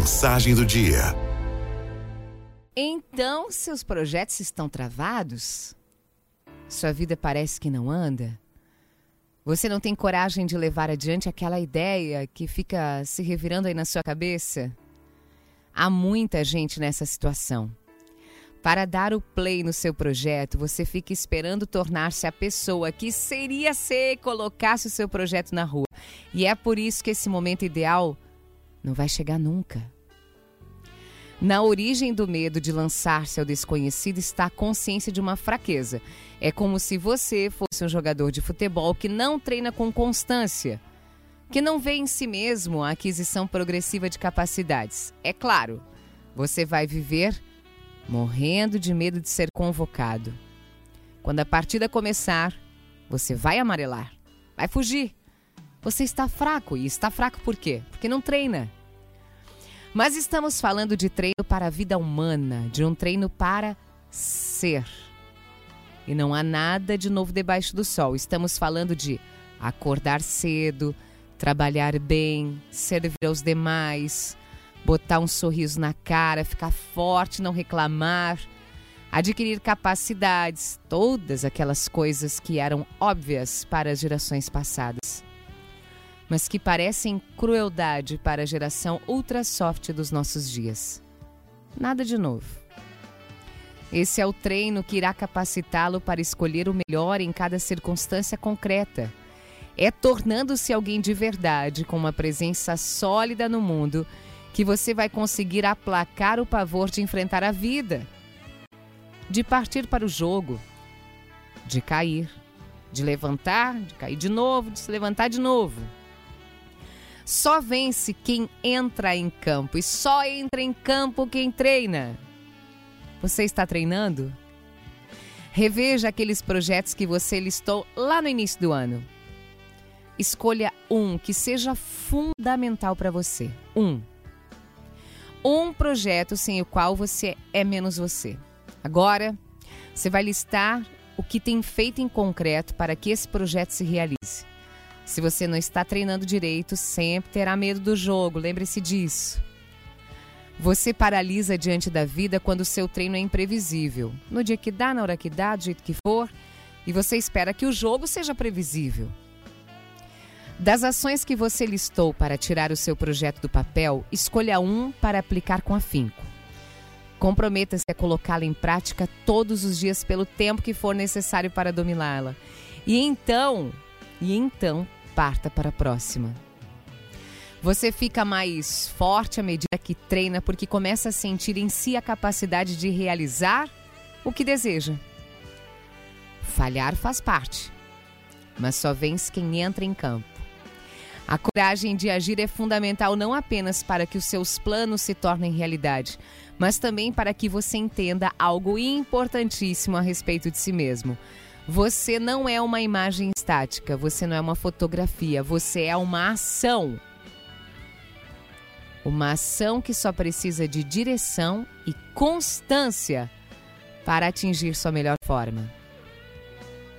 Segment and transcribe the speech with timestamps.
[0.00, 1.14] Mensagem do dia.
[2.74, 5.76] Então, seus projetos estão travados?
[6.66, 8.40] Sua vida parece que não anda?
[9.44, 13.84] Você não tem coragem de levar adiante aquela ideia que fica se revirando aí na
[13.84, 14.74] sua cabeça?
[15.74, 17.70] Há muita gente nessa situação.
[18.62, 23.74] Para dar o play no seu projeto, você fica esperando tornar-se a pessoa que seria
[23.74, 25.84] ser colocasse o seu projeto na rua.
[26.32, 28.16] E é por isso que esse momento ideal
[28.82, 29.90] não vai chegar nunca.
[31.40, 36.02] Na origem do medo de lançar-se ao desconhecido está a consciência de uma fraqueza.
[36.38, 40.78] É como se você fosse um jogador de futebol que não treina com constância,
[41.50, 45.14] que não vê em si mesmo a aquisição progressiva de capacidades.
[45.24, 45.82] É claro,
[46.36, 47.42] você vai viver
[48.06, 50.34] morrendo de medo de ser convocado.
[51.22, 52.54] Quando a partida começar,
[53.08, 54.12] você vai amarelar,
[54.56, 55.14] vai fugir.
[55.82, 57.82] Você está fraco e está fraco por quê?
[57.90, 58.70] Porque não treina.
[59.94, 63.74] Mas estamos falando de treino para a vida humana, de um treino para
[64.10, 64.84] ser.
[66.06, 68.14] E não há nada de novo debaixo do sol.
[68.14, 69.18] Estamos falando de
[69.58, 70.94] acordar cedo,
[71.38, 74.36] trabalhar bem, servir aos demais,
[74.84, 78.38] botar um sorriso na cara, ficar forte, não reclamar,
[79.10, 85.29] adquirir capacidades, todas aquelas coisas que eram óbvias para as gerações passadas
[86.30, 91.02] mas que parecem crueldade para a geração ultra soft dos nossos dias.
[91.78, 92.46] Nada de novo.
[93.92, 99.12] Esse é o treino que irá capacitá-lo para escolher o melhor em cada circunstância concreta.
[99.76, 104.06] É tornando-se alguém de verdade, com uma presença sólida no mundo,
[104.52, 108.06] que você vai conseguir aplacar o pavor de enfrentar a vida,
[109.28, 110.60] de partir para o jogo,
[111.66, 112.30] de cair,
[112.92, 115.80] de levantar, de cair de novo, de se levantar de novo
[117.30, 122.18] só vence quem entra em campo e só entra em campo quem treina.
[123.22, 124.34] Você está treinando?
[125.52, 129.04] Reveja aqueles projetos que você listou lá no início do ano.
[130.18, 133.48] Escolha um que seja fundamental para você.
[133.76, 134.00] Um.
[135.44, 138.36] Um projeto sem o qual você é menos você.
[138.82, 139.38] Agora,
[139.94, 140.84] você vai listar
[141.16, 144.49] o que tem feito em concreto para que esse projeto se realize.
[145.10, 149.42] Se você não está treinando direito, sempre terá medo do jogo, lembre-se disso.
[150.56, 154.14] Você paralisa diante da vida quando o seu treino é imprevisível.
[154.30, 156.30] No dia que dá, na hora que dá, do jeito que for,
[156.86, 159.08] e você espera que o jogo seja previsível.
[160.56, 165.18] Das ações que você listou para tirar o seu projeto do papel, escolha um para
[165.18, 166.22] aplicar com afinco.
[167.18, 172.36] Comprometa-se a colocá-la em prática todos os dias pelo tempo que for necessário para dominá-la.
[172.86, 173.72] E então,
[174.20, 174.86] e então
[175.20, 176.34] parta para a próxima.
[177.60, 182.00] Você fica mais forte à medida que treina porque começa a sentir em si a
[182.00, 183.68] capacidade de realizar
[184.24, 184.94] o que deseja.
[186.40, 187.70] Falhar faz parte,
[188.58, 190.26] mas só vence quem entra em campo.
[191.28, 195.52] A coragem de agir é fundamental não apenas para que os seus planos se tornem
[195.52, 196.18] realidade,
[196.58, 201.18] mas também para que você entenda algo importantíssimo a respeito de si mesmo.
[201.70, 207.00] Você não é uma imagem estática, você não é uma fotografia, você é uma ação.
[209.04, 213.30] Uma ação que só precisa de direção e constância
[214.04, 215.72] para atingir sua melhor forma.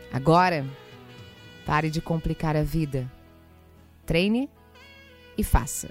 [0.09, 0.65] Agora,
[1.65, 3.11] pare de complicar a vida.
[4.05, 4.49] Treine
[5.37, 5.89] e faça.